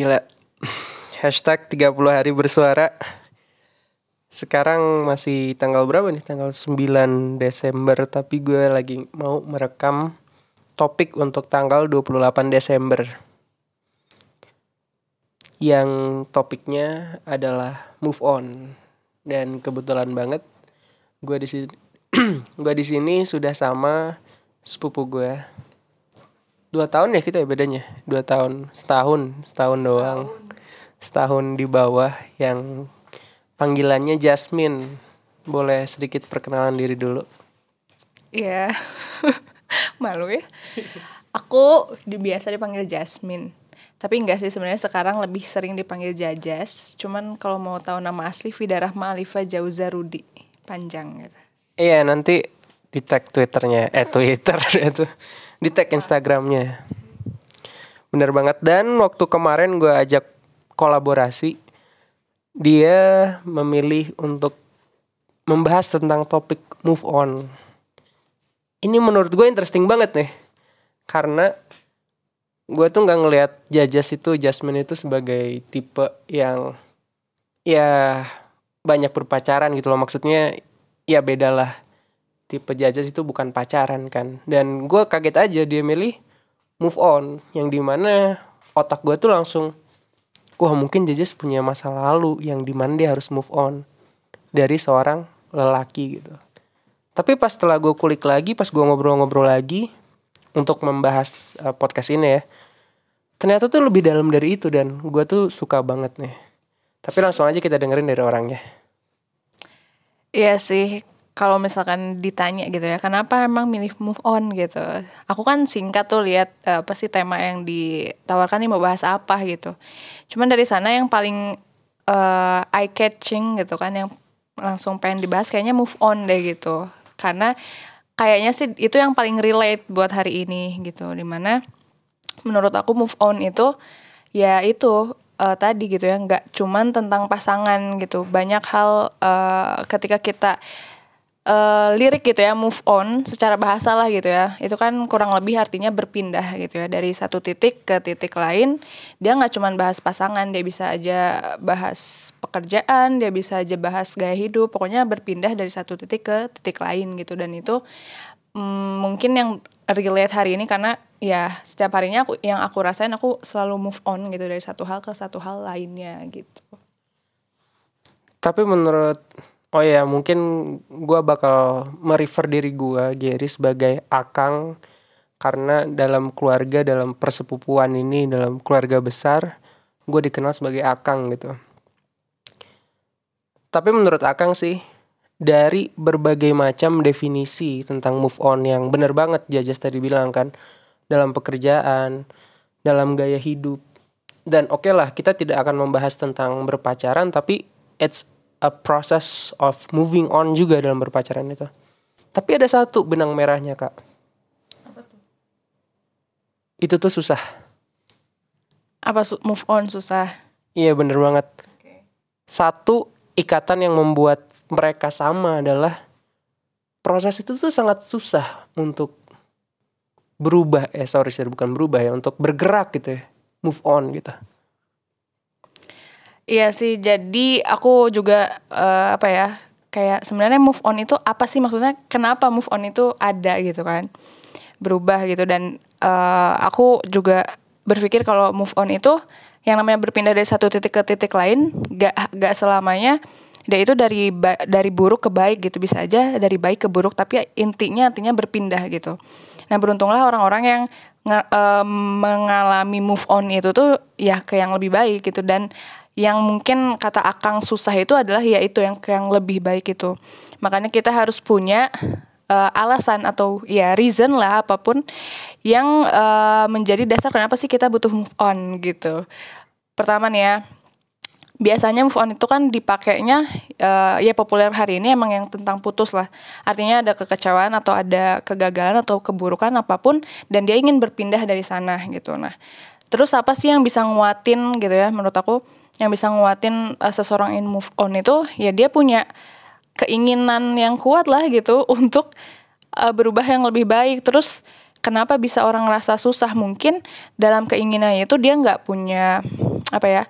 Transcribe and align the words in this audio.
Gila. 0.00 0.24
Hashtag 1.20 1.68
30 1.68 1.92
hari 2.08 2.32
bersuara. 2.32 2.88
Sekarang 4.32 5.04
masih 5.04 5.52
tanggal 5.60 5.84
berapa 5.84 6.08
nih? 6.08 6.24
Tanggal 6.24 6.56
9 6.56 7.36
Desember. 7.36 8.08
Tapi 8.08 8.40
gue 8.40 8.72
lagi 8.72 9.04
mau 9.12 9.44
merekam 9.44 10.16
topik 10.72 11.20
untuk 11.20 11.52
tanggal 11.52 11.84
28 11.84 12.16
Desember. 12.48 13.04
Yang 15.60 15.88
topiknya 16.32 17.20
adalah 17.28 17.92
move 18.00 18.24
on. 18.24 18.72
Dan 19.20 19.60
kebetulan 19.60 20.16
banget 20.16 20.40
gue 21.20 21.36
di 21.44 21.68
gue 22.64 22.72
di 22.72 22.84
sini 22.88 23.28
sudah 23.28 23.52
sama 23.52 24.16
sepupu 24.64 25.04
gue 25.04 25.36
dua 26.70 26.86
tahun 26.86 27.18
ya 27.18 27.20
kita 27.22 27.42
ya 27.42 27.46
bedanya 27.46 27.82
dua 28.06 28.22
tahun 28.22 28.70
setahun 28.72 29.34
setahun 29.46 29.78
doang 29.82 30.30
setahun 31.02 31.58
di 31.58 31.66
bawah 31.66 32.14
yang 32.38 32.86
panggilannya 33.58 34.16
Jasmine 34.16 34.98
boleh 35.44 35.84
sedikit 35.84 36.24
perkenalan 36.30 36.78
diri 36.78 36.94
dulu 36.94 37.26
Iya, 38.30 38.70
malu 40.02 40.30
ya. 40.30 40.42
Aku 41.34 41.94
biasa 42.06 42.54
dipanggil 42.54 42.86
Jasmine. 42.86 43.50
Tapi 43.98 44.22
enggak 44.22 44.38
sih 44.38 44.54
sebenarnya 44.54 44.80
sekarang 44.86 45.18
lebih 45.18 45.42
sering 45.42 45.74
dipanggil 45.74 46.14
Jajas. 46.14 46.94
Cuman 46.94 47.34
kalau 47.34 47.58
mau 47.58 47.82
tahu 47.82 47.98
nama 47.98 48.30
asli 48.30 48.54
Vida 48.54 48.78
Rahma 48.78 49.18
Alifa 49.18 49.42
Jauza 49.42 49.90
Rudi. 49.90 50.22
Panjang 50.62 51.26
gitu. 51.26 51.38
iya 51.74 52.06
nanti 52.06 52.46
di 52.86 53.00
tag 53.02 53.26
twitternya 53.26 53.90
eh 53.90 54.06
twitter 54.06 54.58
itu 54.94 55.02
di 55.60 55.68
tag 55.68 55.92
instagramnya. 55.92 56.80
Bener 58.10 58.32
banget. 58.32 58.58
Dan 58.64 58.98
waktu 58.98 59.24
kemarin 59.28 59.78
gue 59.78 59.92
ajak 59.92 60.26
kolaborasi 60.74 61.60
dia 62.56 63.38
memilih 63.46 64.10
untuk 64.18 64.56
membahas 65.46 65.92
tentang 65.92 66.26
topik 66.26 66.58
move 66.82 67.04
on. 67.06 67.46
Ini 68.80 68.96
menurut 68.98 69.30
gue 69.30 69.46
interesting 69.46 69.84
banget 69.84 70.10
nih 70.16 70.30
karena 71.04 71.52
gue 72.70 72.86
tuh 72.88 73.02
nggak 73.04 73.20
ngelihat 73.20 73.52
Jajas 73.68 74.08
itu 74.16 74.40
Jasmine 74.40 74.82
itu 74.82 74.96
sebagai 74.96 75.60
tipe 75.68 76.06
yang 76.30 76.74
ya 77.66 78.24
banyak 78.80 79.12
berpacaran 79.12 79.76
gitu 79.76 79.92
loh. 79.92 80.00
Maksudnya 80.00 80.56
ya 81.04 81.20
beda 81.20 81.52
lah 81.52 81.70
tipe 82.50 82.74
Jajas 82.74 83.06
itu 83.06 83.22
bukan 83.22 83.54
pacaran 83.54 84.10
kan. 84.10 84.42
Dan 84.42 84.90
gue 84.90 85.06
kaget 85.06 85.36
aja 85.38 85.62
dia 85.62 85.82
milih 85.86 86.18
move 86.82 86.98
on 86.98 87.38
yang 87.54 87.70
di 87.70 87.78
mana 87.78 88.42
otak 88.74 89.06
gue 89.06 89.14
tuh 89.14 89.30
langsung 89.30 89.70
wah 90.58 90.74
mungkin 90.74 91.06
Jajas 91.06 91.30
punya 91.38 91.62
masa 91.62 91.94
lalu 91.94 92.42
yang 92.42 92.66
di 92.66 92.74
mana 92.74 92.98
dia 92.98 93.14
harus 93.14 93.30
move 93.30 93.48
on 93.54 93.86
dari 94.50 94.74
seorang 94.74 95.22
lelaki 95.54 96.18
gitu. 96.18 96.34
Tapi 97.14 97.38
pas 97.38 97.54
setelah 97.54 97.78
gue 97.78 97.94
kulik 97.94 98.26
lagi 98.26 98.58
pas 98.58 98.66
gue 98.66 98.82
ngobrol-ngobrol 98.82 99.46
lagi 99.46 99.94
untuk 100.50 100.82
membahas 100.82 101.54
uh, 101.62 101.70
podcast 101.70 102.10
ini 102.10 102.40
ya 102.40 102.42
ternyata 103.40 103.72
tuh 103.72 103.80
lebih 103.80 104.04
dalam 104.04 104.28
dari 104.28 104.60
itu 104.60 104.68
dan 104.68 105.00
gue 105.00 105.24
tuh 105.24 105.48
suka 105.48 105.80
banget 105.80 106.18
nih. 106.20 106.34
Tapi 107.00 107.18
langsung 107.24 107.48
aja 107.48 107.56
kita 107.56 107.80
dengerin 107.80 108.12
dari 108.12 108.20
orangnya. 108.20 108.60
Iya 110.30 110.60
sih, 110.60 111.00
kalau 111.34 111.56
misalkan 111.56 112.18
ditanya 112.20 112.66
gitu 112.68 112.84
ya, 112.84 112.98
kenapa 112.98 113.46
emang 113.46 113.70
milih 113.70 113.94
move 114.02 114.20
on 114.26 114.50
gitu? 114.52 114.82
Aku 115.30 115.46
kan 115.46 115.64
singkat 115.64 116.10
tuh 116.10 116.26
lihat 116.26 116.52
eh, 116.66 116.82
apa 116.82 116.92
sih 116.92 117.08
tema 117.08 117.38
yang 117.38 117.62
ditawarkan 117.64 118.60
nih 118.60 118.70
mau 118.70 118.82
bahas 118.82 119.06
apa 119.06 119.40
gitu. 119.46 119.72
Cuman 120.28 120.50
dari 120.50 120.66
sana 120.66 120.92
yang 120.92 121.06
paling 121.06 121.56
eh, 122.10 122.62
eye 122.76 122.90
catching 122.92 123.62
gitu 123.62 123.78
kan, 123.80 123.94
yang 123.94 124.08
langsung 124.58 125.00
pengen 125.00 125.22
dibahas 125.24 125.48
kayaknya 125.48 125.72
move 125.72 125.94
on 126.02 126.28
deh 126.28 126.40
gitu. 126.42 126.90
Karena 127.16 127.54
kayaknya 128.18 128.52
sih 128.52 128.68
itu 128.76 129.00
yang 129.00 129.16
paling 129.16 129.40
relate 129.40 129.86
buat 129.88 130.12
hari 130.12 130.44
ini 130.44 130.82
gitu. 130.84 131.14
Di 131.14 131.24
mana 131.24 131.64
menurut 132.44 132.74
aku 132.74 132.92
move 132.92 133.16
on 133.22 133.40
itu 133.40 133.72
ya 134.36 134.60
itu 134.60 135.14
uh, 135.40 135.56
tadi 135.56 135.88
gitu 135.88 136.04
ya 136.04 136.20
nggak 136.20 136.52
cuman 136.52 136.92
tentang 136.92 137.26
pasangan 137.26 137.96
gitu 137.96 138.28
banyak 138.28 138.62
hal 138.68 139.10
uh, 139.18 139.82
ketika 139.88 140.20
kita 140.20 140.52
uh, 141.50 141.90
lirik 141.98 142.22
gitu 142.22 142.38
ya 142.38 142.54
move 142.54 142.78
on 142.86 143.26
secara 143.26 143.58
bahasa 143.58 143.98
lah 143.98 144.06
gitu 144.06 144.30
ya. 144.30 144.54
Itu 144.62 144.78
kan 144.78 144.94
kurang 145.10 145.34
lebih 145.34 145.58
artinya 145.58 145.90
berpindah 145.90 146.54
gitu 146.62 146.78
ya. 146.78 146.86
Dari 146.86 147.10
satu 147.10 147.42
titik 147.42 147.82
ke 147.82 147.98
titik 147.98 148.30
lain 148.38 148.78
dia 149.18 149.34
nggak 149.34 149.50
cuman 149.58 149.74
bahas 149.74 149.98
pasangan 149.98 150.46
dia 150.54 150.62
bisa 150.62 150.94
aja 150.94 151.20
bahas 151.58 152.30
pekerjaan 152.38 153.18
dia 153.18 153.34
bisa 153.34 153.58
aja 153.60 153.74
bahas 153.74 154.14
gaya 154.14 154.38
hidup. 154.38 154.70
Pokoknya 154.70 155.02
berpindah 155.02 155.52
dari 155.58 155.68
satu 155.68 155.98
titik 155.98 156.22
ke 156.30 156.38
titik 156.54 156.78
lain 156.78 157.18
gitu. 157.18 157.34
Dan 157.34 157.50
itu 157.58 157.82
mm, 158.54 158.94
mungkin 159.02 159.32
yang 159.34 159.50
relate 159.90 160.30
hari 160.30 160.54
ini 160.54 160.70
karena 160.70 160.94
ya 161.18 161.50
setiap 161.66 161.98
harinya 161.98 162.22
aku 162.22 162.38
yang 162.40 162.62
aku 162.62 162.78
rasain 162.80 163.10
aku 163.10 163.42
selalu 163.42 163.90
move 163.90 164.00
on 164.06 164.30
gitu 164.30 164.46
dari 164.46 164.62
satu 164.62 164.86
hal 164.86 165.02
ke 165.02 165.10
satu 165.10 165.42
hal 165.42 165.66
lainnya 165.66 166.22
gitu. 166.30 166.62
Tapi 168.40 168.64
menurut 168.64 169.20
oh 169.74 169.82
ya 169.82 170.02
mungkin 170.06 170.38
gua 170.88 171.22
bakal 171.22 171.90
merefer 172.02 172.46
diri 172.50 172.74
gua 172.74 173.14
Gary 173.14 173.46
sebagai 173.46 174.02
akang 174.10 174.78
karena 175.40 175.88
dalam 175.88 176.28
keluarga 176.36 176.84
dalam 176.84 177.16
persepupuan 177.16 177.96
ini 177.96 178.28
dalam 178.28 178.60
keluarga 178.60 179.00
besar 179.00 179.60
gue 180.10 180.20
dikenal 180.26 180.52
sebagai 180.52 180.82
akang 180.82 181.30
gitu. 181.32 181.54
Tapi 183.70 183.90
menurut 183.94 184.20
akang 184.26 184.52
sih 184.52 184.82
dari 185.40 185.88
berbagai 185.94 186.52
macam 186.52 187.00
definisi 187.00 187.86
tentang 187.86 188.18
move 188.20 188.36
on 188.42 188.66
yang 188.66 188.90
bener 188.92 189.14
banget 189.16 189.46
Jajas 189.48 189.80
tadi 189.80 190.02
bilang 190.02 190.34
kan 190.34 190.52
dalam 191.06 191.32
pekerjaan, 191.32 192.26
dalam 192.82 193.14
gaya 193.14 193.38
hidup. 193.38 193.78
Dan 194.44 194.66
oke 194.68 194.84
okay 194.84 194.92
lah 194.92 195.14
kita 195.14 195.38
tidak 195.38 195.62
akan 195.62 195.86
membahas 195.88 196.18
tentang 196.18 196.66
berpacaran 196.66 197.30
tapi 197.30 197.64
it's 198.02 198.26
a 198.60 198.70
process 198.70 199.56
of 199.56 199.88
moving 199.90 200.28
on 200.28 200.52
juga 200.52 200.80
dalam 200.80 201.00
berpacaran 201.00 201.48
itu. 201.48 201.66
Tapi 202.30 202.50
ada 202.60 202.68
satu 202.68 203.02
benang 203.02 203.34
merahnya 203.34 203.74
kak. 203.74 203.92
Apa 204.86 205.00
tuh? 205.02 205.20
Itu 206.78 206.94
tuh 207.00 207.10
susah. 207.10 207.40
Apa 209.00 209.24
su 209.24 209.40
move 209.42 209.64
on 209.66 209.88
susah? 209.88 210.28
Iya 210.76 210.94
bener 210.94 211.16
banget. 211.18 211.46
Okay. 211.80 212.04
Satu 212.46 213.10
ikatan 213.34 213.88
yang 213.88 213.96
membuat 213.96 214.44
mereka 214.68 215.08
sama 215.08 215.64
adalah 215.64 216.04
proses 217.00 217.40
itu 217.40 217.56
tuh 217.56 217.72
sangat 217.72 218.04
susah 218.04 218.68
untuk 218.76 219.16
berubah 220.40 220.88
eh 220.96 221.04
sorry 221.04 221.28
sorry 221.28 221.52
bukan 221.52 221.76
berubah 221.76 222.00
ya 222.00 222.16
untuk 222.16 222.36
bergerak 222.40 222.96
gitu 222.96 223.20
ya 223.20 223.22
move 223.60 223.80
on 223.84 224.08
gitu 224.16 224.32
iya 226.50 226.74
sih 226.74 226.98
jadi 226.98 227.62
aku 227.62 228.10
juga 228.10 228.58
uh, 228.74 229.14
apa 229.14 229.28
ya 229.30 229.48
kayak 229.90 230.22
sebenarnya 230.22 230.58
move 230.62 230.82
on 230.86 230.98
itu 231.02 231.14
apa 231.18 231.44
sih? 231.46 231.58
Maksudnya 231.62 231.98
kenapa 232.06 232.48
move 232.48 232.70
on 232.70 232.86
itu 232.86 233.14
ada 233.18 233.58
gitu 233.62 233.82
kan? 233.82 234.10
Berubah 234.82 235.26
gitu 235.26 235.44
dan 235.44 235.78
uh, 236.00 236.54
aku 236.58 237.04
juga 237.06 237.44
berpikir 237.84 238.22
kalau 238.22 238.54
move 238.54 238.72
on 238.78 238.88
itu 238.90 239.18
yang 239.66 239.76
namanya 239.76 240.00
berpindah 240.00 240.32
dari 240.32 240.46
satu 240.46 240.72
titik 240.72 240.94
ke 240.94 241.02
titik 241.04 241.36
lain 241.36 241.74
gak 241.92 242.32
gak 242.32 242.56
selamanya 242.56 243.20
dia 243.68 243.84
itu 243.84 243.92
dari 243.92 244.32
dari 244.64 244.90
buruk 244.90 245.28
ke 245.28 245.30
baik 245.30 245.68
gitu. 245.68 245.82
Bisa 245.82 246.06
aja 246.06 246.38
dari 246.38 246.56
baik 246.56 246.86
ke 246.86 246.88
buruk 246.88 247.12
tapi 247.12 247.44
intinya 247.58 248.08
artinya 248.08 248.32
berpindah 248.32 248.88
gitu. 248.88 249.20
Nah 249.68 249.76
beruntunglah 249.78 250.26
orang-orang 250.26 250.62
yang 250.66 250.82
uh, 251.28 251.84
mengalami 251.86 252.98
move 253.04 253.26
on 253.28 253.52
itu 253.52 253.74
tuh 253.74 254.00
ya 254.16 254.40
ke 254.40 254.56
yang 254.56 254.72
lebih 254.72 254.90
baik 254.90 255.26
gitu 255.26 255.44
dan 255.44 255.68
yang 256.18 256.42
mungkin 256.42 256.98
kata 256.98 257.22
akang 257.22 257.62
susah 257.62 257.94
itu 257.94 258.12
adalah 258.12 258.42
ya 258.42 258.58
itu 258.58 258.82
yang 258.82 258.98
yang 259.06 259.30
lebih 259.30 259.62
baik 259.62 259.94
itu 259.94 260.18
makanya 260.60 260.92
kita 260.92 261.08
harus 261.08 261.40
punya 261.40 261.88
uh, 262.50 262.70
alasan 262.74 263.22
atau 263.22 263.62
ya 263.64 263.94
reason 263.94 264.34
lah 264.34 264.66
apa 264.66 264.74
pun 264.76 265.06
yang 265.62 265.86
uh, 266.10 266.66
menjadi 266.66 267.06
dasar 267.06 267.30
kenapa 267.30 267.54
sih 267.54 267.70
kita 267.70 267.86
butuh 267.86 268.10
move 268.10 268.34
on 268.36 268.82
gitu. 268.82 269.22
Pertama 269.94 270.32
nih 270.32 270.42
ya, 270.42 270.54
biasanya 271.60 272.02
move 272.02 272.18
on 272.18 272.34
itu 272.34 272.46
kan 272.48 272.72
dipakainya 272.72 273.46
uh, 273.78 274.16
ya 274.18 274.32
populer 274.34 274.72
hari 274.72 274.98
ini 274.98 275.14
emang 275.14 275.30
yang 275.30 275.46
tentang 275.46 275.78
putus 275.78 276.10
lah. 276.16 276.26
Artinya 276.66 277.04
ada 277.04 277.12
kekecewaan 277.14 277.72
atau 277.76 277.94
ada 277.94 278.42
kegagalan 278.42 278.98
atau 279.04 279.22
keburukan 279.22 279.70
apa 279.76 280.00
pun 280.00 280.24
dan 280.50 280.66
dia 280.66 280.74
ingin 280.74 280.98
berpindah 280.98 281.44
dari 281.46 281.62
sana 281.62 282.00
gitu. 282.08 282.34
Nah, 282.40 282.56
terus 283.12 283.36
apa 283.36 283.52
sih 283.52 283.70
yang 283.70 283.84
bisa 283.84 284.02
nguatin 284.02 284.80
gitu 284.80 284.96
ya 284.96 285.12
menurut 285.12 285.36
aku? 285.36 285.60
Yang 286.00 286.16
bisa 286.16 286.26
nguatin 286.32 286.96
uh, 286.96 287.12
seseorang 287.12 287.54
in 287.60 287.68
move 287.68 287.92
on 288.00 288.16
itu 288.16 288.48
ya 288.56 288.72
dia 288.72 288.88
punya 288.88 289.28
keinginan 290.00 290.72
yang 290.80 290.96
kuat 290.96 291.28
lah 291.28 291.44
gitu 291.52 291.84
untuk 291.96 292.32
uh, 292.96 293.12
berubah 293.12 293.44
yang 293.44 293.68
lebih 293.68 293.84
baik. 293.84 294.24
Terus 294.24 294.64
kenapa 295.04 295.36
bisa 295.36 295.68
orang 295.68 295.84
ngerasa 295.86 296.16
susah? 296.16 296.56
Mungkin 296.56 297.04
dalam 297.36 297.68
keinginannya 297.68 298.24
itu 298.24 298.40
dia 298.40 298.56
nggak 298.56 298.88
punya 298.88 299.44
apa 299.92 300.06
ya 300.08 300.22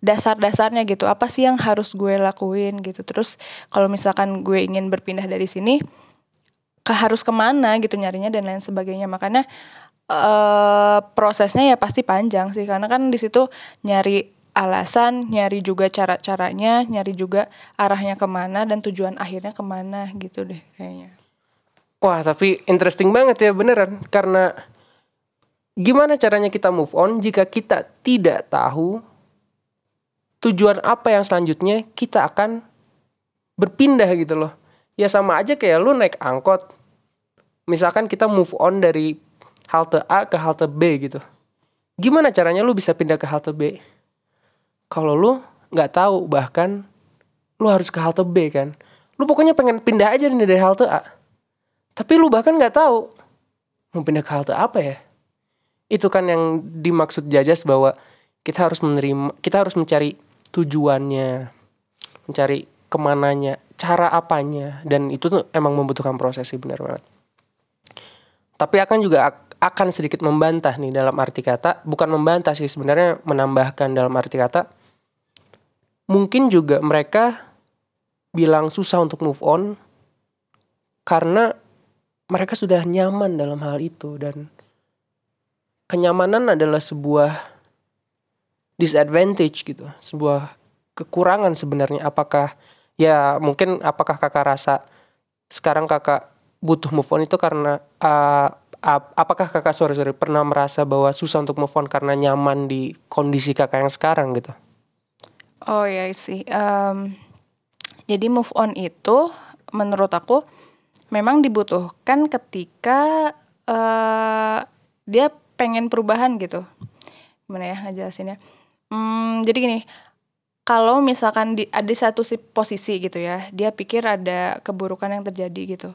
dasar-dasarnya 0.00 0.88
gitu. 0.88 1.04
Apa 1.04 1.28
sih 1.28 1.44
yang 1.44 1.60
harus 1.60 1.92
gue 1.92 2.16
lakuin 2.16 2.80
gitu? 2.80 3.04
Terus 3.04 3.36
kalau 3.68 3.86
misalkan 3.92 4.40
gue 4.40 4.64
ingin 4.64 4.88
berpindah 4.88 5.28
dari 5.28 5.44
sini 5.44 5.78
ke 6.80 6.92
harus 6.96 7.20
ke 7.20 7.28
mana 7.28 7.76
gitu 7.78 8.00
nyarinya 8.00 8.32
dan 8.32 8.48
lain 8.48 8.64
sebagainya. 8.64 9.04
Makanya 9.04 9.44
uh, 10.08 11.04
prosesnya 11.12 11.68
ya 11.68 11.76
pasti 11.76 12.00
panjang 12.00 12.50
sih. 12.56 12.64
Karena 12.64 12.88
kan 12.88 13.12
di 13.12 13.20
situ 13.20 13.52
nyari 13.84 14.39
alasan 14.52 15.26
nyari 15.30 15.62
juga 15.62 15.86
cara-caranya 15.88 16.82
nyari 16.84 17.14
juga 17.14 17.50
arahnya 17.78 18.18
ke 18.18 18.26
mana 18.26 18.66
dan 18.66 18.82
tujuan 18.82 19.16
akhirnya 19.16 19.54
ke 19.54 19.62
mana 19.62 20.10
gitu 20.18 20.46
deh 20.46 20.60
kayaknya 20.78 21.14
wah 22.02 22.20
tapi 22.24 22.62
interesting 22.66 23.14
banget 23.14 23.38
ya 23.38 23.50
beneran 23.54 24.02
karena 24.10 24.54
gimana 25.78 26.18
caranya 26.18 26.50
kita 26.50 26.68
move 26.74 26.92
on 26.92 27.22
jika 27.22 27.46
kita 27.46 27.86
tidak 28.02 28.50
tahu 28.50 29.00
tujuan 30.40 30.80
apa 30.80 31.12
yang 31.12 31.24
selanjutnya 31.24 31.84
kita 31.92 32.24
akan 32.24 32.64
berpindah 33.60 34.08
gitu 34.16 34.34
loh. 34.34 34.52
Ya 34.96 35.06
sama 35.12 35.36
aja 35.36 35.54
kayak 35.54 35.78
lu 35.80 35.92
naik 35.92 36.16
angkot. 36.16 36.72
Misalkan 37.68 38.08
kita 38.08 38.26
move 38.26 38.56
on 38.56 38.80
dari 38.80 39.20
halte 39.68 40.00
A 40.08 40.24
ke 40.24 40.40
halte 40.40 40.64
B 40.66 40.96
gitu. 41.06 41.20
Gimana 42.00 42.32
caranya 42.32 42.64
lu 42.64 42.72
bisa 42.72 42.96
pindah 42.96 43.20
ke 43.20 43.28
halte 43.28 43.52
B? 43.52 43.78
Kalau 44.90 45.14
lu 45.14 45.38
nggak 45.70 45.94
tahu 45.94 46.26
bahkan 46.26 46.82
lu 47.62 47.70
harus 47.70 47.88
ke 47.94 48.02
halte 48.02 48.26
B 48.26 48.50
kan. 48.50 48.74
Lu 49.16 49.24
pokoknya 49.24 49.54
pengen 49.54 49.78
pindah 49.78 50.10
aja 50.10 50.26
nih 50.26 50.48
dari 50.48 50.58
halte 50.58 50.84
A. 50.90 51.06
Tapi 51.94 52.18
lu 52.18 52.26
bahkan 52.26 52.58
nggak 52.58 52.74
tahu 52.74 53.06
mau 53.94 54.02
pindah 54.02 54.26
ke 54.26 54.32
halte 54.34 54.50
apa 54.50 54.78
ya. 54.82 54.96
Itu 55.86 56.10
kan 56.10 56.26
yang 56.26 56.62
dimaksud 56.62 57.30
Jajas 57.30 57.62
bahwa 57.62 57.94
kita 58.42 58.66
harus 58.66 58.82
menerima, 58.82 59.36
kita 59.38 59.62
harus 59.62 59.78
mencari 59.78 60.16
tujuannya, 60.50 61.50
mencari 62.26 62.66
ke 62.90 62.98
mananya, 62.98 63.62
cara 63.78 64.10
apanya, 64.10 64.82
dan 64.82 65.14
itu 65.14 65.30
tuh 65.30 65.46
emang 65.54 65.78
membutuhkan 65.78 66.18
proses 66.18 66.50
sih 66.50 66.58
benar 66.58 66.82
banget. 66.82 67.02
Tapi 68.58 68.76
akan 68.82 68.98
juga 68.98 69.30
akan 69.60 69.88
sedikit 69.92 70.24
membantah 70.24 70.74
nih 70.80 70.90
dalam 70.90 71.14
arti 71.20 71.44
kata, 71.44 71.84
bukan 71.84 72.08
membantah 72.10 72.56
sih 72.56 72.66
sebenarnya 72.66 73.20
menambahkan 73.22 73.92
dalam 73.92 74.10
arti 74.16 74.40
kata. 74.40 74.79
Mungkin 76.10 76.50
juga 76.50 76.82
mereka 76.82 77.38
bilang 78.34 78.66
susah 78.66 78.98
untuk 79.02 79.22
move 79.22 79.38
on 79.46 79.78
karena 81.06 81.54
mereka 82.30 82.54
sudah 82.54 82.82
nyaman 82.86 83.38
dalam 83.38 83.62
hal 83.62 83.78
itu 83.78 84.18
dan 84.18 84.50
kenyamanan 85.90 86.54
adalah 86.54 86.78
sebuah 86.78 87.34
disadvantage 88.78 89.66
gitu 89.66 89.86
sebuah 89.98 90.54
kekurangan 90.98 91.54
sebenarnya. 91.54 92.06
Apakah 92.06 92.54
ya 92.98 93.38
mungkin 93.42 93.82
apakah 93.82 94.18
kakak 94.18 94.46
rasa 94.46 94.74
sekarang 95.50 95.90
kakak 95.90 96.30
butuh 96.62 96.94
move 96.94 97.10
on 97.10 97.26
itu 97.26 97.34
karena 97.40 97.82
uh, 97.98 98.48
apakah 99.16 99.50
kakak 99.50 99.74
sorry 99.74 99.94
pernah 100.14 100.46
merasa 100.46 100.86
bahwa 100.86 101.10
susah 101.10 101.42
untuk 101.42 101.58
move 101.58 101.74
on 101.74 101.90
karena 101.90 102.14
nyaman 102.14 102.70
di 102.70 102.94
kondisi 103.10 103.52
kakak 103.52 103.82
yang 103.82 103.92
sekarang 103.92 104.32
gitu 104.36 104.52
oh 105.66 105.84
ya 105.84 106.08
sih 106.12 106.46
um, 106.48 107.12
jadi 108.06 108.26
move 108.30 108.50
on 108.56 108.72
itu 108.78 109.32
menurut 109.74 110.12
aku 110.12 110.46
memang 111.10 111.42
dibutuhkan 111.42 112.30
ketika 112.30 113.32
uh, 113.66 114.60
dia 115.04 115.34
pengen 115.58 115.90
perubahan 115.90 116.40
gitu 116.40 116.64
gimana 117.44 117.74
ya 117.74 117.76
ngejelasinnya 117.84 118.38
Hmm, 118.90 119.46
jadi 119.46 119.58
gini, 119.62 119.78
kalau 120.66 120.98
misalkan 120.98 121.54
di, 121.54 121.70
ada 121.70 121.94
satu 121.94 122.26
posisi 122.50 122.98
gitu 122.98 123.22
ya, 123.22 123.46
dia 123.54 123.70
pikir 123.70 124.02
ada 124.02 124.58
keburukan 124.66 125.06
yang 125.10 125.22
terjadi 125.22 125.78
gitu. 125.78 125.90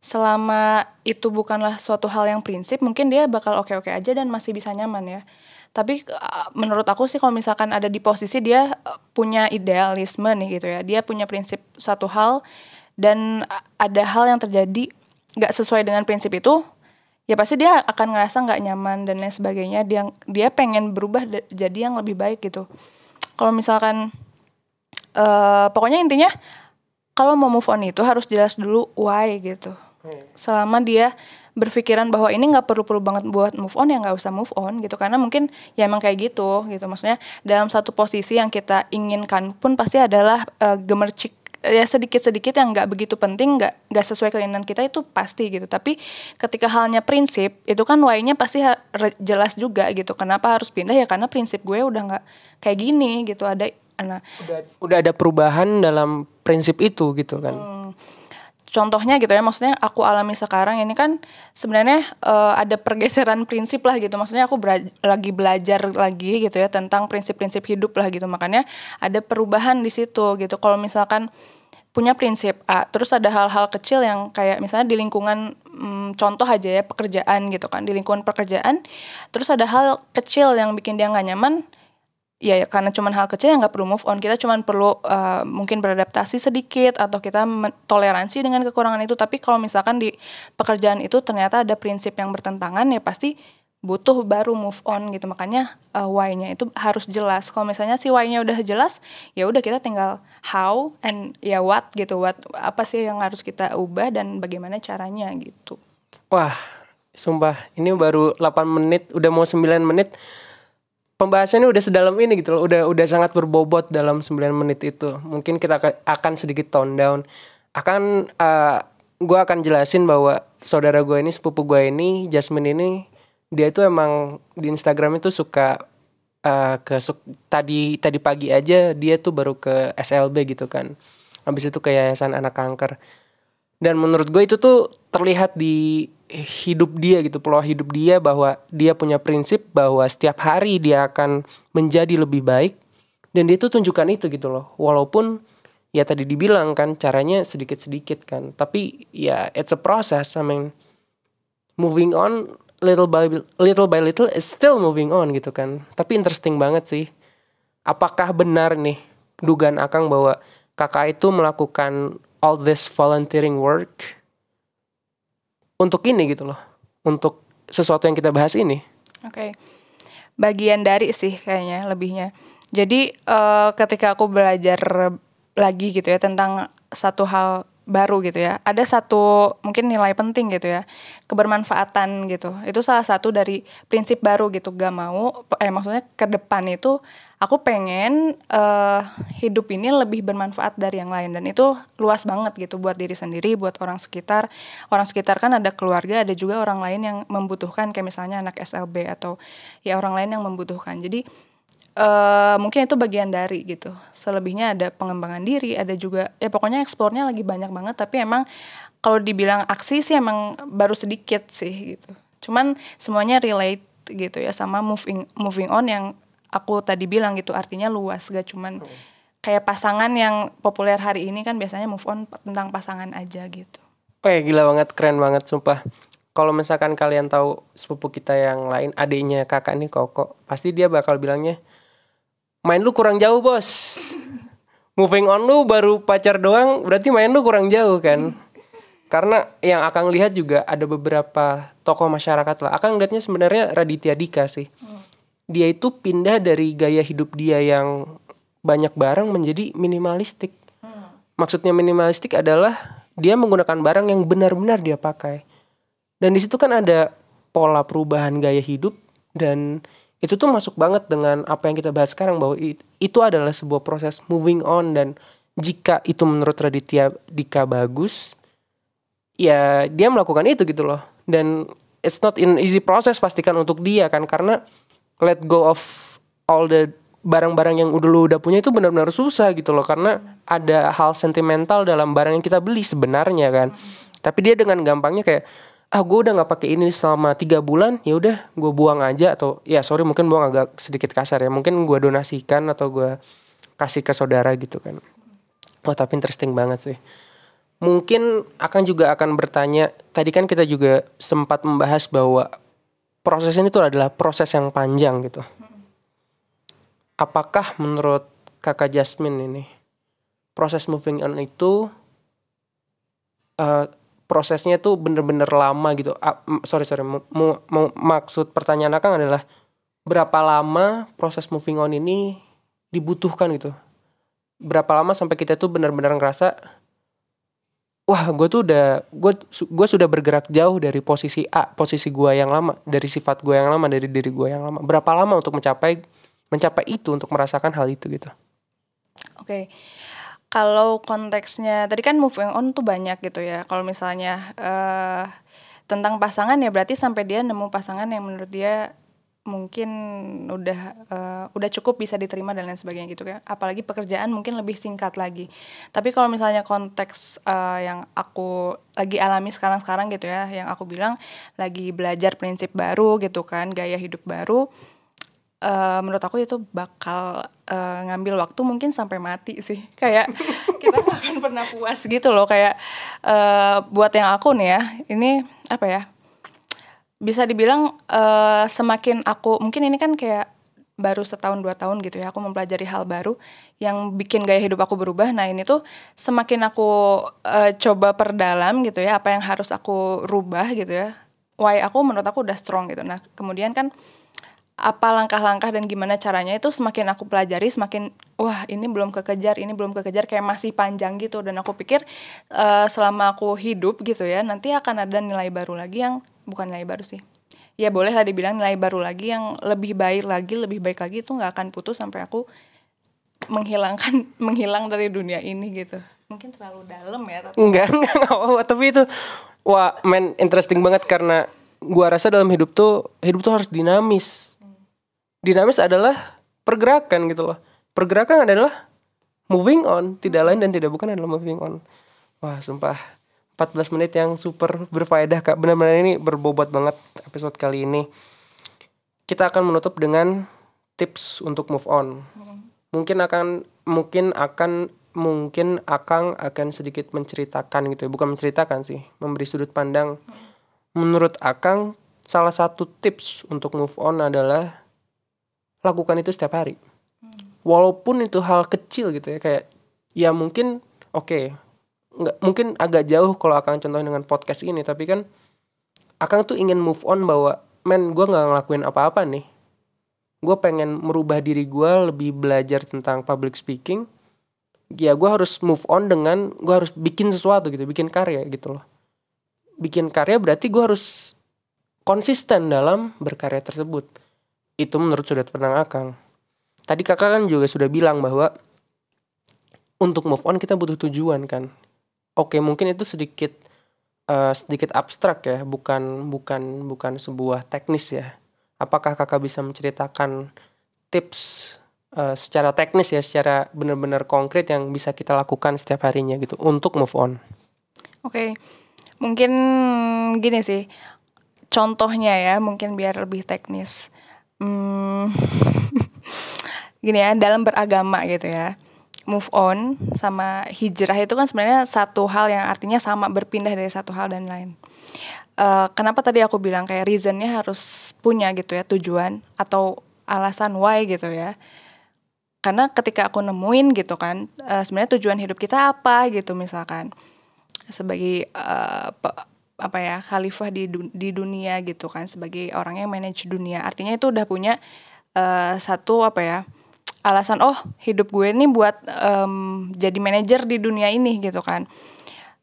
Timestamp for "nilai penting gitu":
179.90-180.70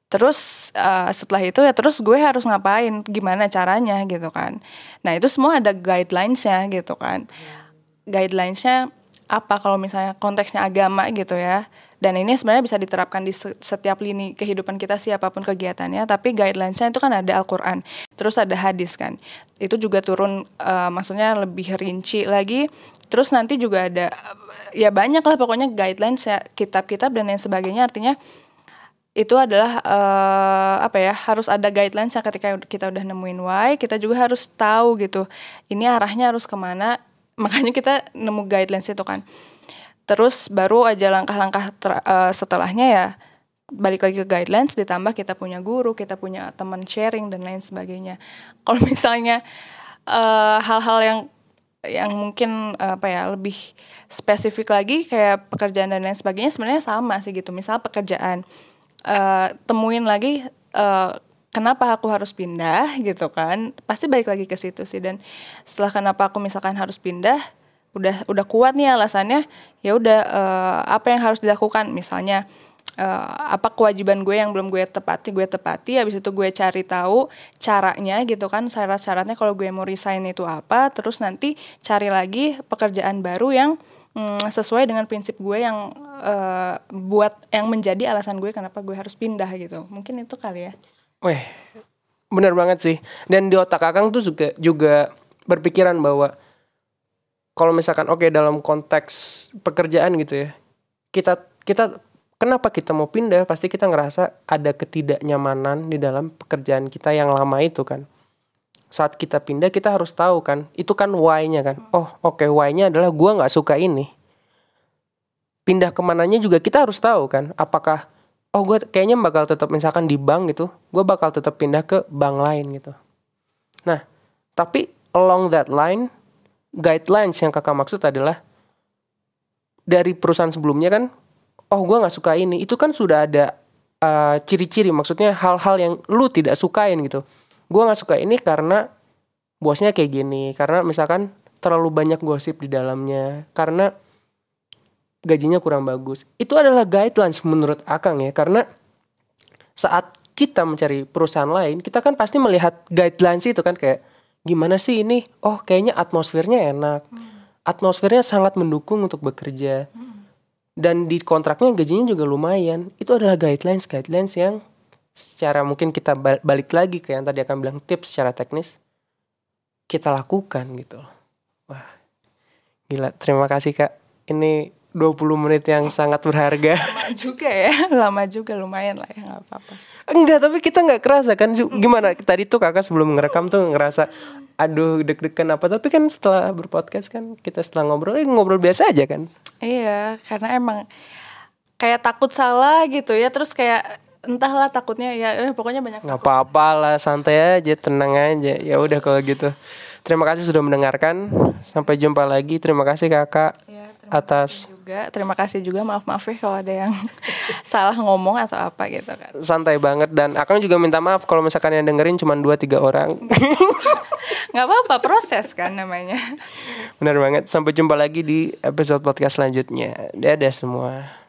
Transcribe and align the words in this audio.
Terus 0.08 0.72
uh, 0.72 1.12
setelah 1.12 1.44
itu 1.44 1.60
ya 1.60 1.76
terus 1.76 2.00
gue 2.00 2.16
harus 2.16 2.48
ngapain 2.48 3.04
gimana 3.04 3.52
caranya 3.52 4.02
gitu 4.08 4.32
kan. 4.32 4.64
Nah 5.04 5.18
itu 5.18 5.28
semua 5.28 5.60
ada 5.60 5.76
guidelinesnya 5.76 6.72
gitu 6.72 6.96
kan. 6.96 7.28
Guidelinesnya 8.08 8.90
apa? 9.28 9.60
Kalau 9.60 9.76
misalnya 9.76 10.16
konteksnya 10.16 10.64
agama 10.64 11.12
gitu 11.12 11.36
ya 11.36 11.68
dan 11.98 12.14
ini 12.14 12.38
sebenarnya 12.38 12.62
bisa 12.62 12.78
diterapkan 12.78 13.26
di 13.26 13.34
setiap 13.34 13.98
lini 14.06 14.38
kehidupan 14.38 14.78
kita 14.78 15.02
siapa 15.02 15.34
pun 15.34 15.42
kegiatannya 15.42 16.06
tapi 16.06 16.38
guidelinesnya 16.38 16.94
itu 16.94 17.02
kan 17.02 17.10
ada 17.10 17.42
Al-Quran 17.42 17.82
terus 18.14 18.38
ada 18.38 18.58
hadis 18.58 18.98
kan. 18.98 19.18
Itu 19.58 19.78
juga 19.78 20.02
turun 20.02 20.46
uh, 20.62 20.90
maksudnya 20.94 21.38
lebih 21.38 21.78
rinci 21.78 22.26
lagi. 22.26 22.70
Terus 23.08 23.32
nanti 23.32 23.56
juga 23.56 23.88
ada 23.88 24.12
ya 24.76 24.92
banyak 24.92 25.24
lah 25.24 25.38
pokoknya 25.40 25.72
guidelines 25.72 26.28
ya 26.28 26.44
kitab-kitab 26.58 27.14
dan 27.14 27.30
lain 27.32 27.40
sebagainya. 27.40 27.88
Artinya 27.88 28.14
itu 29.18 29.34
adalah 29.34 29.82
uh, 29.82 30.78
apa 30.86 31.02
ya 31.02 31.14
harus 31.14 31.50
ada 31.50 31.74
guidelines 31.74 32.14
yang 32.14 32.22
ketika 32.22 32.54
kita 32.70 32.94
udah 32.94 33.02
nemuin 33.02 33.40
why 33.42 33.74
kita 33.74 33.98
juga 33.98 34.30
harus 34.30 34.46
tahu 34.46 34.94
gitu 35.02 35.26
ini 35.74 35.90
arahnya 35.90 36.30
harus 36.30 36.46
ke 36.46 36.54
mana. 36.54 37.02
Makanya 37.38 37.70
kita 37.70 37.94
nemu 38.18 38.50
guidelines 38.50 38.90
itu 38.90 39.02
kan 39.06 39.22
terus 40.08 40.48
baru 40.48 40.88
aja 40.88 41.12
langkah-langkah 41.12 41.76
uh, 41.84 42.32
setelahnya 42.32 42.88
ya 42.88 43.08
balik 43.68 44.08
lagi 44.08 44.24
ke 44.24 44.28
guidelines 44.28 44.80
ditambah 44.80 45.12
kita 45.12 45.36
punya 45.36 45.60
guru 45.60 45.92
kita 45.92 46.16
punya 46.16 46.56
teman 46.56 46.88
sharing 46.88 47.28
dan 47.28 47.44
lain 47.44 47.60
sebagainya. 47.60 48.16
Kalau 48.64 48.80
misalnya 48.90 49.44
hal-hal 50.64 51.00
uh, 51.00 51.06
yang 51.06 51.20
yang 51.86 52.12
mungkin 52.16 52.80
apa 52.80 53.08
ya 53.12 53.22
lebih 53.32 53.56
spesifik 54.08 54.72
lagi 54.72 55.04
kayak 55.04 55.52
pekerjaan 55.52 55.92
dan 55.92 56.04
lain 56.04 56.16
sebagainya 56.16 56.52
sebenarnya 56.56 56.84
sama 56.84 57.20
sih 57.20 57.36
gitu. 57.36 57.52
Misal 57.52 57.84
pekerjaan 57.84 58.48
uh, 59.04 59.52
temuin 59.68 60.08
lagi 60.08 60.48
uh, 60.72 61.20
kenapa 61.52 61.92
aku 61.92 62.08
harus 62.08 62.32
pindah 62.32 63.00
gitu 63.04 63.28
kan 63.32 63.76
pasti 63.84 64.08
balik 64.08 64.32
lagi 64.32 64.48
ke 64.48 64.56
situ 64.56 64.88
sih. 64.88 65.04
Dan 65.04 65.20
setelah 65.68 65.92
kenapa 65.92 66.32
aku 66.32 66.40
misalkan 66.40 66.76
harus 66.80 66.96
pindah 66.96 67.40
udah 67.98 68.30
udah 68.30 68.46
kuat 68.46 68.78
nih 68.78 68.94
alasannya 68.94 69.50
ya 69.82 69.98
udah 69.98 70.20
uh, 70.30 70.80
apa 70.86 71.12
yang 71.12 71.22
harus 71.26 71.42
dilakukan? 71.42 71.90
Misalnya 71.90 72.46
uh, 72.98 73.58
apa 73.58 73.74
kewajiban 73.74 74.22
gue 74.26 74.38
yang 74.38 74.54
belum 74.54 74.70
gue 74.70 74.86
tepati 74.86 75.34
gue 75.34 75.46
tepati 75.46 76.02
habis 76.02 76.18
itu 76.18 76.30
gue 76.30 76.50
cari 76.54 76.86
tahu 76.86 77.30
caranya 77.58 78.22
gitu 78.26 78.46
kan 78.50 78.70
syarat-syaratnya 78.70 79.38
kalau 79.38 79.54
gue 79.54 79.70
mau 79.70 79.86
resign 79.86 80.26
itu 80.26 80.44
apa 80.44 80.90
terus 80.92 81.22
nanti 81.22 81.56
cari 81.82 82.10
lagi 82.10 82.58
pekerjaan 82.66 83.22
baru 83.22 83.50
yang 83.54 83.72
mm, 84.18 84.50
sesuai 84.50 84.90
dengan 84.90 85.06
prinsip 85.06 85.38
gue 85.38 85.62
yang 85.62 85.94
uh, 86.22 86.82
buat 86.90 87.38
yang 87.54 87.70
menjadi 87.70 88.10
alasan 88.10 88.42
gue 88.42 88.50
kenapa 88.50 88.82
gue 88.82 88.98
harus 88.98 89.14
pindah 89.14 89.50
gitu. 89.56 89.86
Mungkin 89.88 90.26
itu 90.26 90.36
kali 90.36 90.74
ya. 90.74 90.74
Weh, 91.22 91.42
bener 92.34 92.58
banget 92.58 92.78
sih. 92.82 92.98
Dan 93.30 93.54
di 93.54 93.56
otak 93.56 93.86
Akang 93.86 94.10
tuh 94.10 94.26
juga 94.26 94.52
juga 94.58 95.14
berpikiran 95.46 95.96
bahwa 96.02 96.36
kalau 97.58 97.74
misalkan 97.74 98.06
oke 98.06 98.22
okay, 98.22 98.30
dalam 98.30 98.62
konteks 98.62 99.50
pekerjaan 99.66 100.14
gitu 100.22 100.46
ya, 100.46 100.50
kita 101.10 101.42
kita 101.66 101.98
kenapa 102.38 102.70
kita 102.70 102.94
mau 102.94 103.10
pindah? 103.10 103.50
Pasti 103.50 103.66
kita 103.66 103.90
ngerasa 103.90 104.46
ada 104.46 104.72
ketidaknyamanan 104.78 105.90
di 105.90 105.98
dalam 105.98 106.30
pekerjaan 106.30 106.86
kita 106.94 107.18
yang 107.18 107.34
lama 107.34 107.58
itu 107.66 107.82
kan. 107.82 108.06
Saat 108.94 109.18
kita 109.18 109.42
pindah 109.42 109.74
kita 109.74 109.90
harus 109.90 110.14
tahu 110.14 110.46
kan 110.46 110.70
itu 110.78 110.94
kan 110.94 111.10
why-nya 111.10 111.66
kan. 111.66 111.82
Oh 111.90 112.14
oke 112.22 112.46
okay, 112.46 112.48
why-nya 112.48 112.94
adalah 112.94 113.10
gua 113.10 113.42
nggak 113.42 113.52
suka 113.52 113.74
ini. 113.76 114.06
Pindah 115.66 115.90
ke 115.92 116.00
mananya 116.06 116.38
juga 116.38 116.62
kita 116.62 116.86
harus 116.86 117.02
tahu 117.02 117.28
kan 117.28 117.52
apakah 117.58 118.08
oh 118.56 118.64
gue 118.64 118.88
kayaknya 118.88 119.20
bakal 119.20 119.44
tetap 119.44 119.68
misalkan 119.68 120.08
di 120.08 120.16
bank 120.16 120.56
gitu 120.56 120.72
gue 120.96 121.04
bakal 121.04 121.36
tetap 121.36 121.60
pindah 121.60 121.84
ke 121.84 122.08
bank 122.08 122.38
lain 122.40 122.66
gitu. 122.80 122.96
Nah 123.84 124.06
tapi 124.56 124.88
along 125.12 125.52
that 125.52 125.68
line 125.68 126.08
guidelines 126.78 127.42
yang 127.42 127.50
kakak 127.50 127.74
maksud 127.74 128.00
adalah 128.06 128.46
dari 129.82 130.14
perusahaan 130.14 130.54
sebelumnya 130.54 130.94
kan 130.94 131.04
oh 131.74 131.82
gue 131.84 131.98
nggak 131.98 132.14
suka 132.14 132.38
ini. 132.38 132.62
Itu 132.64 132.78
kan 132.78 132.94
sudah 132.94 133.26
ada 133.26 133.58
uh, 134.04 134.38
ciri-ciri 134.46 134.94
maksudnya 134.94 135.34
hal-hal 135.34 135.76
yang 135.82 135.94
lu 136.08 136.30
tidak 136.30 136.56
sukain 136.56 137.02
gitu. 137.04 137.26
Gue 137.68 137.82
nggak 137.84 138.00
suka 138.00 138.16
ini 138.16 138.40
karena 138.40 138.88
bosnya 139.58 139.92
kayak 139.92 140.12
gini 140.14 140.54
karena 140.54 140.86
misalkan 140.86 141.34
terlalu 141.58 141.90
banyak 141.90 142.22
gosip 142.22 142.62
di 142.62 142.70
dalamnya 142.70 143.50
karena 143.58 143.92
gajinya 145.26 145.58
kurang 145.58 145.84
bagus. 145.84 146.24
Itu 146.38 146.56
adalah 146.56 146.86
guidelines 146.86 147.42
menurut 147.44 147.82
akang 147.90 148.22
ya 148.22 148.32
karena 148.32 148.70
saat 149.74 150.14
kita 150.38 150.70
mencari 150.70 151.10
perusahaan 151.10 151.50
lain 151.50 151.82
kita 151.82 151.98
kan 152.06 152.14
pasti 152.14 152.38
melihat 152.38 152.86
guidelines 152.94 153.46
itu 153.50 153.58
kan 153.66 153.74
kayak 153.74 154.06
gimana 154.44 154.78
sih 154.78 155.02
ini? 155.02 155.26
Oh 155.42 155.62
kayaknya 155.64 155.96
atmosfernya 155.96 156.74
enak. 156.74 157.04
Hmm. 157.10 157.26
atmosfernya 157.68 158.24
sangat 158.24 158.56
mendukung 158.56 159.04
untuk 159.04 159.20
bekerja. 159.20 159.92
Hmm. 159.92 160.24
Dan 160.78 161.12
di 161.12 161.20
kontraknya 161.20 161.76
gajinya 161.76 162.14
juga 162.16 162.24
lumayan. 162.24 162.96
Itu 162.96 163.18
adalah 163.20 163.36
guidelines 163.36 163.90
guidelines 163.90 164.38
yang 164.40 164.64
secara 165.12 165.66
mungkin 165.66 165.90
kita 165.90 166.14
balik 166.20 166.70
lagi 166.72 167.02
ke 167.02 167.12
yang 167.12 167.26
tadi 167.26 167.42
akan 167.42 167.58
bilang 167.58 167.78
tips 167.82 168.14
secara 168.14 168.38
teknis 168.38 168.78
kita 169.90 170.14
lakukan 170.14 170.62
gitu 170.78 171.02
wah 171.66 171.98
gila. 172.88 173.12
Terima 173.20 173.46
kasih 173.52 173.76
kak. 173.76 173.92
Ini 174.28 174.72
20 174.98 175.44
menit 175.46 175.64
yang 175.70 175.86
sangat 175.94 176.26
berharga. 176.26 176.74
Lama 176.82 177.14
juga 177.14 177.48
ya 177.48 177.74
lama 177.94 178.24
juga 178.26 178.58
lumayan 178.58 178.98
lah 178.98 179.10
ya 179.14 179.22
nggak 179.22 179.42
apa-apa. 179.46 179.74
Enggak 180.10 180.40
tapi 180.42 180.58
kita 180.58 180.80
nggak 180.82 181.02
kerasa 181.06 181.32
kan 181.38 181.54
gimana? 181.54 182.18
Tadi 182.18 182.50
tuh 182.50 182.58
kakak 182.58 182.82
sebelum 182.82 183.14
ngerekam 183.14 183.46
tuh 183.48 183.70
ngerasa 183.70 184.10
aduh 184.58 185.06
deg-degan 185.06 185.54
apa? 185.54 185.70
Tapi 185.70 185.88
kan 185.94 186.10
setelah 186.10 186.50
berpodcast 186.50 187.14
kan 187.14 187.38
kita 187.38 187.62
setelah 187.62 187.94
ngobrol 187.94 188.18
eh, 188.18 188.26
ngobrol 188.26 188.58
biasa 188.58 188.90
aja 188.90 189.06
kan. 189.06 189.30
Iya 189.62 190.18
karena 190.26 190.58
emang 190.58 190.78
kayak 191.78 192.02
takut 192.02 192.34
salah 192.34 192.90
gitu 192.90 193.14
ya 193.14 193.30
terus 193.30 193.54
kayak 193.54 194.02
entahlah 194.26 194.68
takutnya 194.68 195.14
ya 195.14 195.30
eh, 195.46 195.54
pokoknya 195.54 195.80
banyak 195.80 196.02
nggak 196.04 196.20
apa-apa 196.20 196.68
lah 196.74 196.96
santai 196.98 197.62
aja 197.62 197.74
tenang 197.78 198.18
aja. 198.18 198.58
Ya 198.58 198.82
udah 198.82 198.98
kalau 198.98 199.22
gitu. 199.22 199.54
Terima 200.08 200.24
kasih 200.24 200.48
sudah 200.48 200.64
mendengarkan. 200.64 201.28
Sampai 201.60 202.00
jumpa 202.00 202.24
lagi. 202.24 202.64
Terima 202.64 202.88
kasih 202.88 203.12
kakak. 203.12 203.60
Ya, 203.68 203.87
atas 204.10 204.72
juga. 204.88 205.12
Terima 205.12 205.36
kasih 205.36 205.60
juga. 205.60 205.84
Maaf 205.84 206.08
maaf 206.08 206.24
ya 206.24 206.36
kalau 206.40 206.58
ada 206.64 206.72
yang 206.72 206.96
salah 207.72 207.92
ngomong 207.92 208.40
atau 208.40 208.56
apa 208.56 208.88
gitu 208.88 209.12
kan. 209.12 209.32
Santai 209.44 209.76
banget 209.76 210.16
dan 210.16 210.40
Akang 210.40 210.64
juga 210.64 210.80
minta 210.80 211.04
maaf 211.04 211.28
kalau 211.28 211.44
misalkan 211.44 211.76
yang 211.76 211.84
dengerin 211.84 212.16
cuma 212.16 212.40
2 212.40 212.48
3 212.56 212.80
orang. 212.80 213.10
nggak 214.56 214.66
apa-apa 214.66 214.96
proses 215.04 215.52
kan 215.52 215.76
namanya. 215.76 216.16
Benar 217.04 217.20
banget. 217.20 217.44
Sampai 217.52 217.76
jumpa 217.76 218.00
lagi 218.00 218.24
di 218.24 218.56
episode 218.64 219.04
podcast 219.04 219.36
selanjutnya. 219.36 220.16
Dadah 220.16 220.54
semua. 220.56 221.27